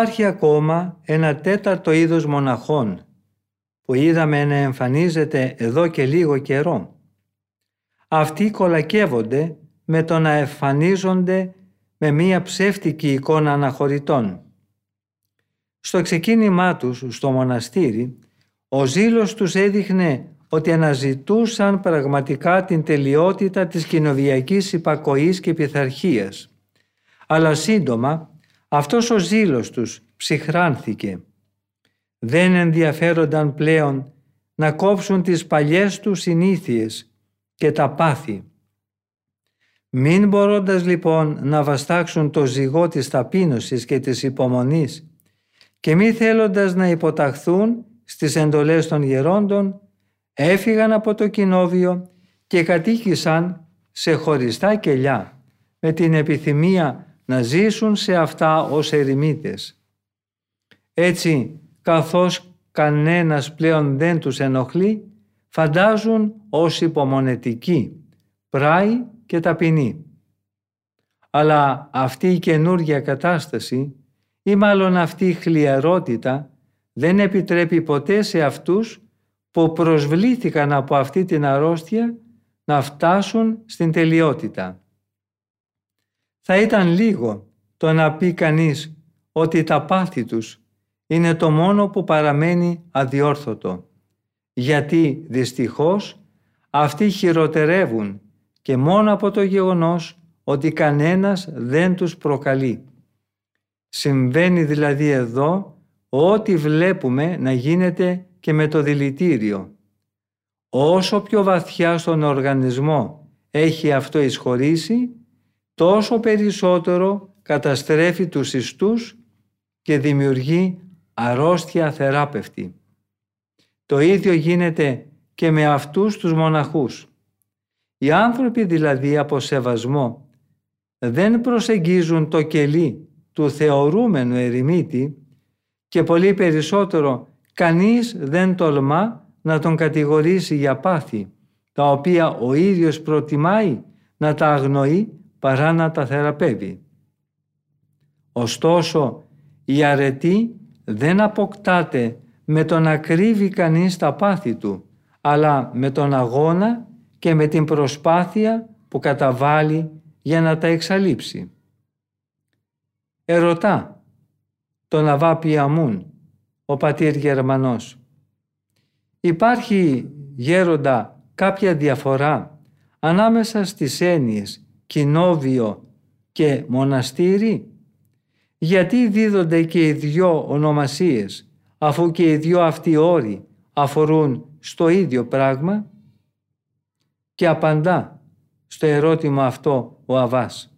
[0.04, 3.06] Υπάρχει ακόμα ένα τέταρτο είδος μοναχών
[3.82, 7.00] που είδαμε να εμφανίζεται εδώ και λίγο καιρό.
[8.08, 11.54] Αυτοί κολακεύονται με το να εμφανίζονται
[11.98, 14.42] με μία ψεύτικη εικόνα αναχωρητών.
[15.80, 18.18] Στο ξεκίνημά τους στο μοναστήρι,
[18.68, 26.50] ο ζήλος τους έδειχνε ότι αναζητούσαν πραγματικά την τελειότητα της κοινοβιακής υπακοής και πειθαρχίας.
[27.28, 28.33] Αλλά σύντομα
[28.76, 31.20] αυτός ο ζήλος τους ψυχράνθηκε.
[32.20, 34.14] Δεν ενδιαφέρονταν πλέον
[34.56, 37.12] να κόψουν τις παλιές τους συνήθειες
[37.56, 38.44] και τα πάθη.
[39.90, 45.08] Μην μπορώντας λοιπόν να βαστάξουν το ζυγό της ταπείνωσης και της υπομονής
[45.80, 49.82] και μη θέλοντας να υποταχθούν στις εντολές των γερόντων,
[50.34, 52.10] έφυγαν από το κοινόβιο
[52.48, 55.44] και κατοίκησαν σε χωριστά κελιά
[55.80, 59.82] με την επιθυμία να ζήσουν σε αυτά ως ερημίτες.
[60.94, 65.04] Έτσι, καθώς κανένας πλέον δεν τους ενοχλεί,
[65.50, 68.04] φαντάζουν ως υπομονετικοί,
[68.50, 70.06] πράοι και ταπεινοί.
[71.30, 73.96] Αλλά αυτή η καινούργια κατάσταση
[74.44, 76.50] ή μάλλον αυτή η χλιαρότητα
[76.94, 79.02] δεν επιτρέπει ποτέ σε αυτούς
[79.52, 82.16] που προσβλήθηκαν από αυτή την αρρώστια
[82.64, 84.83] να φτάσουν στην τελειότητα.
[86.46, 88.94] Θα ήταν λίγο το να πει κανείς
[89.32, 90.62] ότι τα πάθη τους
[91.08, 93.90] είναι το μόνο που παραμένει αδιόρθωτο,
[94.54, 96.20] γιατί δυστυχώς
[96.70, 98.22] αυτοί χειροτερεύουν
[98.62, 102.86] και μόνο από το γεγονός ότι κανένας δεν τους προκαλεί.
[103.90, 105.78] Συμβαίνει δηλαδή εδώ
[106.10, 109.76] ό,τι βλέπουμε να γίνεται και με το δηλητήριο.
[110.70, 115.10] Όσο πιο βαθιά στον οργανισμό έχει αυτό εισχωρήσει,
[115.74, 119.18] τόσο περισσότερο καταστρέφει τους ιστούς
[119.82, 120.80] και δημιουργεί
[121.14, 122.76] αρρώστια θεράπευτη.
[123.86, 127.08] Το ίδιο γίνεται και με αυτούς τους μοναχούς.
[127.98, 130.30] Οι άνθρωποι δηλαδή από σεβασμό
[130.98, 135.18] δεν προσεγγίζουν το κελί του θεωρούμενου ερημίτη
[135.88, 141.32] και πολύ περισσότερο κανείς δεν τολμά να τον κατηγορήσει για πάθη,
[141.72, 143.82] τα οποία ο ίδιος προτιμάει
[144.18, 146.82] να τα αγνοεί παρά να τα θεραπεύει.
[148.32, 149.24] Ωστόσο,
[149.66, 154.86] η αρετή δεν αποκτάται με το να κρύβει κανείς τα πάθη του,
[155.22, 156.88] αλλά με τον αγώνα
[157.20, 159.92] και με την προσπάθεια που καταβάλει
[160.22, 161.52] για να τα εξαλείψει.
[163.26, 164.04] Ερωτά
[164.88, 166.06] τον Αβά Πιαμούν,
[166.66, 168.00] ο πατήρ Γερμανός.
[169.20, 172.60] Υπάρχει γέροντα κάποια διαφορά
[173.00, 174.63] ανάμεσα στις έννοιες
[174.94, 175.84] κοινόβιο
[176.32, 177.68] και μοναστήρι;
[178.58, 185.26] Γιατί δίδονται και οι δυο ονομασίες αφού και οι δυο αυτοί όροι αφορούν στο ίδιο
[185.28, 185.86] πράγμα;
[187.36, 188.22] Και απαντά
[188.68, 190.76] στο ερώτημα αυτό ο Αβάς.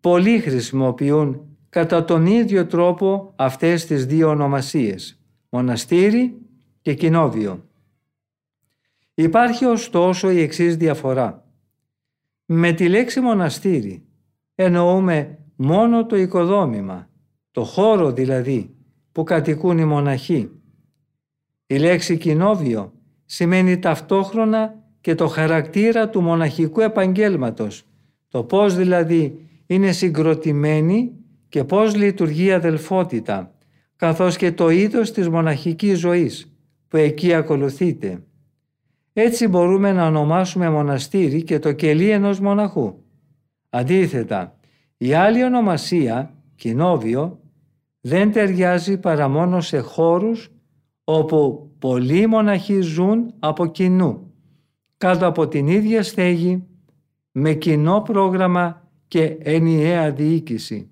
[0.00, 6.38] Πολλοί χρησιμοποιούν κατά τον ίδιο τρόπο αυτές τις δύο ονομασίες, μοναστήρι
[6.80, 7.64] και κοινόβιο.
[9.14, 11.47] Υπάρχει ωστόσο η εξής διαφορά.
[12.50, 14.02] Με τη λέξη μοναστήρι
[14.54, 17.08] εννοούμε μόνο το οικοδόμημα,
[17.50, 18.74] το χώρο δηλαδή
[19.12, 20.50] που κατοικούν οι μοναχοί.
[21.66, 22.92] Η λέξη κοινόβιο
[23.24, 27.84] σημαίνει ταυτόχρονα και το χαρακτήρα του μοναχικού επαγγέλματος,
[28.28, 31.12] το πώς δηλαδή είναι συγκροτημένη
[31.48, 33.54] και πώς λειτουργεί η αδελφότητα,
[33.96, 38.22] καθώς και το είδος της μοναχικής ζωής που εκεί ακολουθείται.
[39.20, 42.94] Έτσι μπορούμε να ονομάσουμε μοναστήρι και το κελί ενός μοναχού.
[43.70, 44.56] Αντίθετα,
[44.96, 47.40] η άλλη ονομασία, κοινόβιο,
[48.00, 50.50] δεν ταιριάζει παρά μόνο σε χώρους
[51.04, 54.32] όπου πολλοί μοναχοί ζουν από κοινού,
[54.96, 56.66] κάτω από την ίδια στέγη,
[57.32, 60.90] με κοινό πρόγραμμα και ενιαία διοίκηση.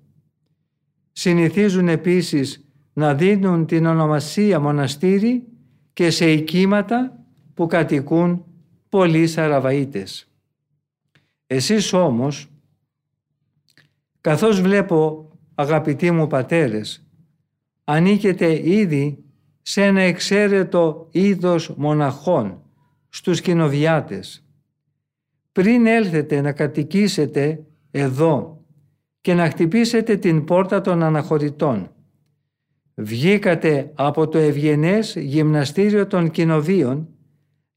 [1.11, 5.47] Συνηθίζουν επίσης να δίνουν την ονομασία μοναστήρι
[5.93, 7.11] και σε οικήματα
[7.57, 8.45] που κατοικούν
[8.89, 10.27] πολλοί Σαραβαΐτες.
[11.47, 12.49] Εσείς όμως,
[14.21, 17.07] καθώς βλέπω αγαπητοί μου πατέρες,
[17.83, 19.23] ανήκετε ήδη
[19.61, 22.61] σε ένα εξαίρετο είδος μοναχών
[23.09, 24.45] στους κοινοβιάτες.
[25.51, 28.65] πριν έλθετε να κατοικήσετε εδώ
[29.21, 31.91] και να χτυπήσετε την πόρτα των αναχωρητών.
[32.95, 37.16] Βγήκατε από το ευγενές γυμναστήριο των κοινοβίων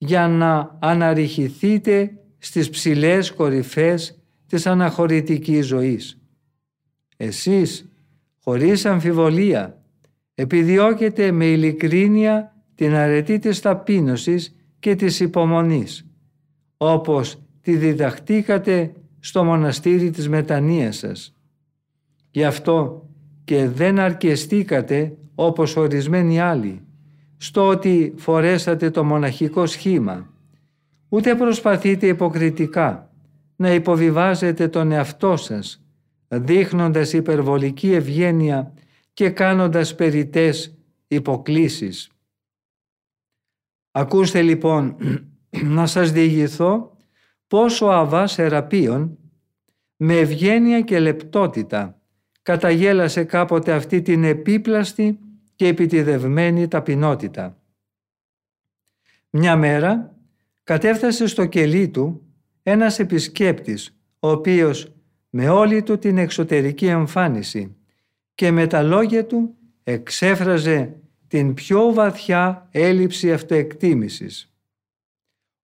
[0.03, 6.21] για να αναρριχηθείτε στις ψηλές κορυφές της αναχωρητικής ζωής.
[7.17, 7.93] Εσείς,
[8.43, 9.83] χωρίς αμφιβολία,
[10.35, 16.07] επιδιώκετε με ειλικρίνεια την αρετή της ταπείνωσης και της υπομονής,
[16.77, 21.35] όπως τη διδαχτήκατε στο μοναστήρι της μετανοίας σας.
[22.31, 23.09] Γι' αυτό
[23.45, 26.83] και δεν αρκεστήκατε όπως ορισμένοι άλλοι,
[27.43, 30.35] στο ότι φορέσατε το μοναχικό σχήμα,
[31.09, 33.11] ούτε προσπαθείτε υποκριτικά
[33.57, 35.85] να υποβιβάζετε τον εαυτό σας,
[36.29, 38.75] δείχνοντας υπερβολική ευγένεια
[39.13, 40.79] και κάνοντας περιτές
[41.09, 42.11] υποκλήσεις.
[43.91, 44.97] Ακούστε λοιπόν
[45.77, 46.97] να σας διηγηθώ
[47.47, 49.19] πόσο ο Αβάς Εραπείων
[49.97, 52.01] με ευγένεια και λεπτότητα
[52.43, 55.19] καταγέλασε κάποτε αυτή την επίπλαστη
[55.61, 57.59] και επιτιδευμένη ταπεινότητα.
[59.31, 60.17] Μια μέρα
[60.65, 62.23] κατέφτασε στο κελί του
[62.63, 64.93] ένας επισκέπτης, ο οποίος
[65.31, 67.77] με όλη του την εξωτερική εμφάνιση
[68.35, 70.97] και με τα λόγια του εξέφραζε
[71.29, 74.55] την πιο βαθιά έλλειψη αυτοεκτίμησης.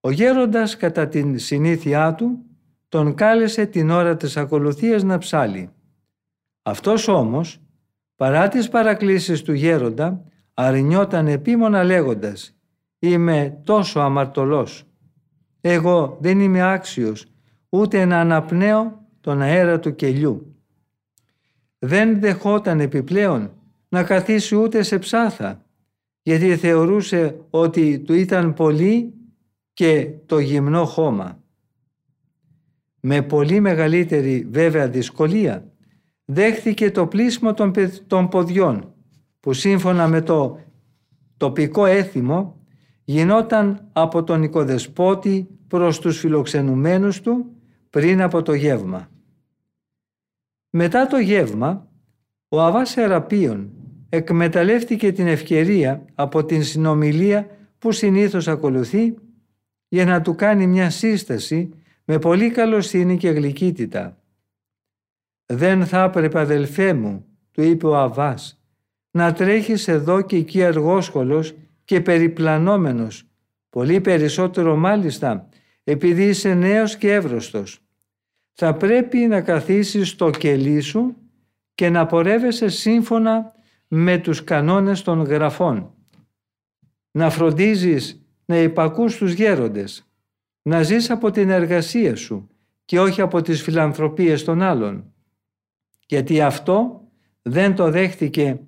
[0.01, 2.45] Ο γέροντας κατά την συνήθειά του
[2.89, 5.71] τον κάλεσε την ώρα της ακολουθίας να ψάλει.
[6.63, 7.61] Αυτός όμως,
[8.17, 12.57] παρά τις παρακλήσεις του γέροντα, αρνιόταν επίμονα λέγοντας
[12.99, 14.85] «Είμαι τόσο αμαρτωλός.
[15.61, 17.27] Εγώ δεν είμαι άξιος
[17.69, 20.57] ούτε να αναπνέω τον αέρα του κελιού».
[21.79, 23.51] Δεν δεχόταν επιπλέον
[23.89, 25.65] να καθίσει ούτε σε ψάθα,
[26.23, 29.15] γιατί θεωρούσε ότι του ήταν πολύ
[29.73, 31.43] και το γυμνό χώμα.
[33.01, 35.73] Με πολύ μεγαλύτερη βέβαια δυσκολία
[36.27, 37.55] δέχθηκε το πλήσιμο
[38.07, 38.95] των ποδιών
[39.41, 40.59] που σύμφωνα με το
[41.37, 42.61] τοπικό έθιμο
[43.05, 47.47] γινόταν από τον οικοδεσπότη προς τους φιλοξενουμένους του
[47.91, 49.09] πριν από το γεύμα.
[50.71, 51.89] Μετά το γεύμα,
[52.49, 53.71] ο Αβάς Σεραπείων
[54.09, 57.47] εκμεταλλεύτηκε την ευκαιρία από την συνομιλία
[57.79, 59.15] που συνήθως ακολουθεί
[59.89, 61.71] για να του κάνει μια σύσταση
[62.05, 64.19] με πολύ καλοσύνη και γλυκύτητα.
[65.47, 68.61] «Δεν θα έπρεπε αδελφέ μου», του είπε ο Αβάς,
[69.11, 73.25] «να τρέχεις εδώ και εκεί αργόσχολος και περιπλανόμενος,
[73.71, 75.49] πολύ περισσότερο μάλιστα
[75.89, 77.81] επειδή είσαι νέος και εύρωστος.
[78.53, 81.17] Θα πρέπει να καθίσεις στο κελί σου
[81.75, 83.53] και να πορεύεσαι σύμφωνα
[83.89, 85.95] με τους κανόνες των γραφών.
[87.11, 90.11] Να φροντίζεις να υπακούς τους γέροντες,
[90.63, 92.49] να ζεις από την εργασία σου
[92.85, 95.13] και όχι από τις φιλανθρωπίες των άλλων.
[96.07, 97.01] Γιατί αυτό
[97.43, 98.61] δεν το δέχτηκε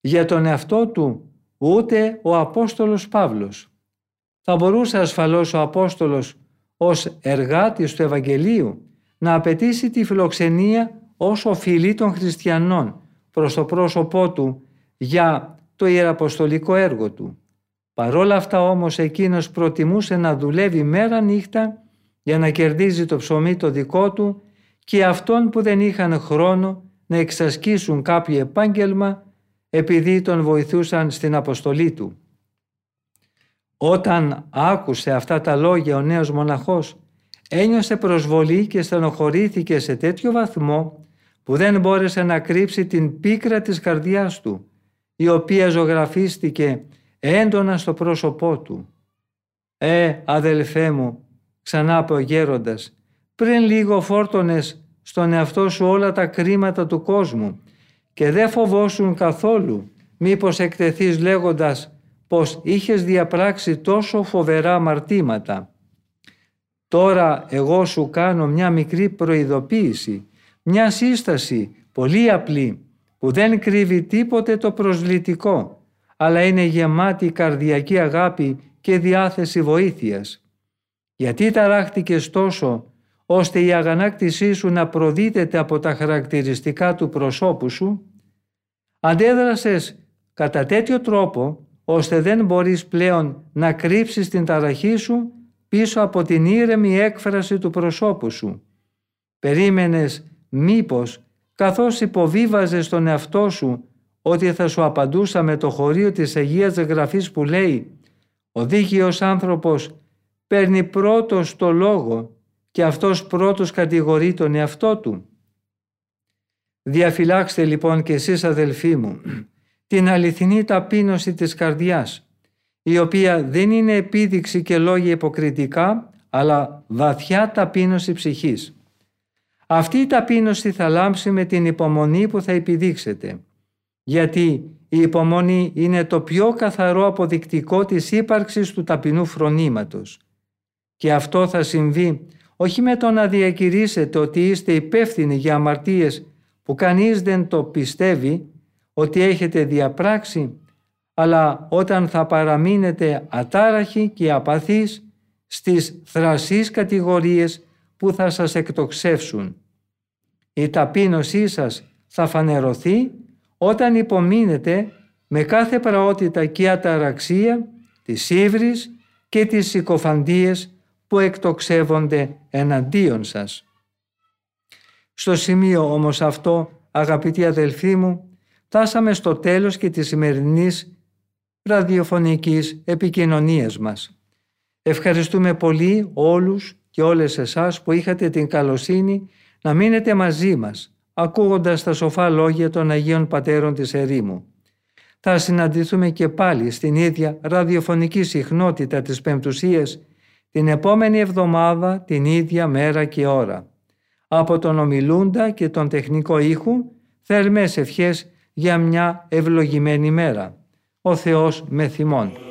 [0.00, 3.72] για τον εαυτό του ούτε ο Απόστολος Παύλος.
[4.40, 6.34] Θα μπορούσε ασφαλώς ο Απόστολος
[6.76, 8.82] ως εργάτης του Ευαγγελίου
[9.18, 13.00] να απαιτήσει τη φιλοξενία ως οφειλή των χριστιανών
[13.30, 14.62] προς το πρόσωπό του
[14.96, 17.38] για το ιεραποστολικό έργο του.
[17.94, 21.82] Παρόλα αυτά όμως εκείνος προτιμούσε να δουλεύει μέρα νύχτα
[22.22, 24.42] για να κερδίζει το ψωμί το δικό του
[24.84, 29.24] και αυτόν που δεν είχαν χρόνο να εξασκήσουν κάποιο επάγγελμα
[29.70, 32.16] επειδή τον βοηθούσαν στην αποστολή του.
[33.76, 36.96] Όταν άκουσε αυτά τα λόγια ο νέος μοναχός
[37.48, 41.06] ένιωσε προσβολή και στενοχωρήθηκε σε τέτοιο βαθμό
[41.42, 44.66] που δεν μπόρεσε να κρύψει την πίκρα της καρδιάς του
[45.16, 46.84] η οποία ζωγραφίστηκε
[47.18, 48.88] έντονα στο πρόσωπό του.
[49.78, 51.24] «Ε, αδελφέ μου»,
[51.62, 52.96] ξανά είπε ο γέροντας,
[53.40, 57.60] «πριν λίγο φόρτωνες στον εαυτό σου όλα τα κρίματα του κόσμου
[58.12, 61.92] και δεν φοβόσουν καθόλου μήπως εκτεθείς λέγοντας
[62.26, 65.74] πως είχες διαπράξει τόσο φοβερά αμαρτήματα.
[66.88, 70.28] Τώρα εγώ σου κάνω μια μικρή προειδοποίηση,
[70.62, 72.84] μια σύσταση πολύ απλή
[73.18, 75.84] που δεν κρύβει τίποτε το προσλητικό
[76.16, 80.44] αλλά είναι γεμάτη καρδιακή αγάπη και διάθεση βοήθειας.
[81.16, 82.89] Γιατί ταράχτηκες τόσο
[83.32, 88.02] ώστε η αγανάκτησή σου να προδίδεται από τα χαρακτηριστικά του προσώπου σου,
[89.00, 89.98] αντέδρασες
[90.34, 95.32] κατά τέτοιο τρόπο ώστε δεν μπορείς πλέον να κρύψεις την ταραχή σου
[95.68, 98.62] πίσω από την ήρεμη έκφραση του προσώπου σου.
[99.38, 101.22] Περίμενες μήπως
[101.54, 103.84] καθώς υποβίβαζες τον εαυτό σου
[104.22, 107.98] ότι θα σου απαντούσα με το χωρίο της Αγίας Γραφής που λέει
[108.52, 109.90] «Ο δίκαιος άνθρωπος
[110.46, 112.34] παίρνει πρώτος το λόγο
[112.70, 115.24] και αυτός πρώτος κατηγορεί τον εαυτό του.
[116.82, 119.20] Διαφυλάξτε λοιπόν και εσείς αδελφοί μου
[119.86, 122.28] την αληθινή ταπείνωση της καρδιάς
[122.82, 128.76] η οποία δεν είναι επίδειξη και λόγια υποκριτικά αλλά βαθιά ταπείνωση ψυχής.
[129.66, 133.40] Αυτή η ταπείνωση θα λάμψει με την υπομονή που θα επιδείξετε
[134.02, 140.18] γιατί η υπομονή είναι το πιο καθαρό αποδεικτικό της ύπαρξης του ταπεινού φρονήματος.
[140.96, 142.26] Και αυτό θα συμβεί
[142.62, 146.26] όχι με το να διακηρύσετε ότι είστε υπεύθυνοι για αμαρτίες
[146.62, 148.46] που κανείς δεν το πιστεύει
[148.92, 150.58] ότι έχετε διαπράξει,
[151.14, 155.06] αλλά όταν θα παραμείνετε ατάραχοι και απαθείς
[155.46, 159.56] στις θρασείς κατηγορίες που θα σας εκτοξεύσουν.
[160.52, 163.10] Η ταπείνωσή σας θα φανερωθεί
[163.58, 164.92] όταν υπομείνετε
[165.26, 167.68] με κάθε πραότητα και αταραξία
[168.02, 168.90] της ύβρης
[169.28, 170.74] και τις συκοφαντίες
[171.10, 173.64] που εκτοξεύονται εναντίον σας.
[175.14, 180.92] Στο σημείο όμως αυτό, αγαπητοί αδελφοί μου, φτάσαμε στο τέλος και της σημερινής
[181.62, 184.18] ραδιοφωνικής επικοινωνίας μας.
[184.82, 189.28] Ευχαριστούμε πολύ όλους και όλες εσάς που είχατε την καλοσύνη
[189.62, 194.44] να μείνετε μαζί μας, ακούγοντας τα σοφά λόγια των Αγίων Πατέρων της Ερήμου.
[195.20, 200.00] Θα συναντηθούμε και πάλι στην ίδια ραδιοφωνική συχνότητα της Πεμπτουσίας
[200.50, 203.68] την επόμενη εβδομάδα την ίδια μέρα και ώρα.
[204.28, 206.72] Από τον ομιλούντα και τον τεχνικό ήχου
[207.20, 210.56] θερμές ευχές για μια ευλογημένη μέρα.
[211.00, 212.49] Ο Θεός με θυμών.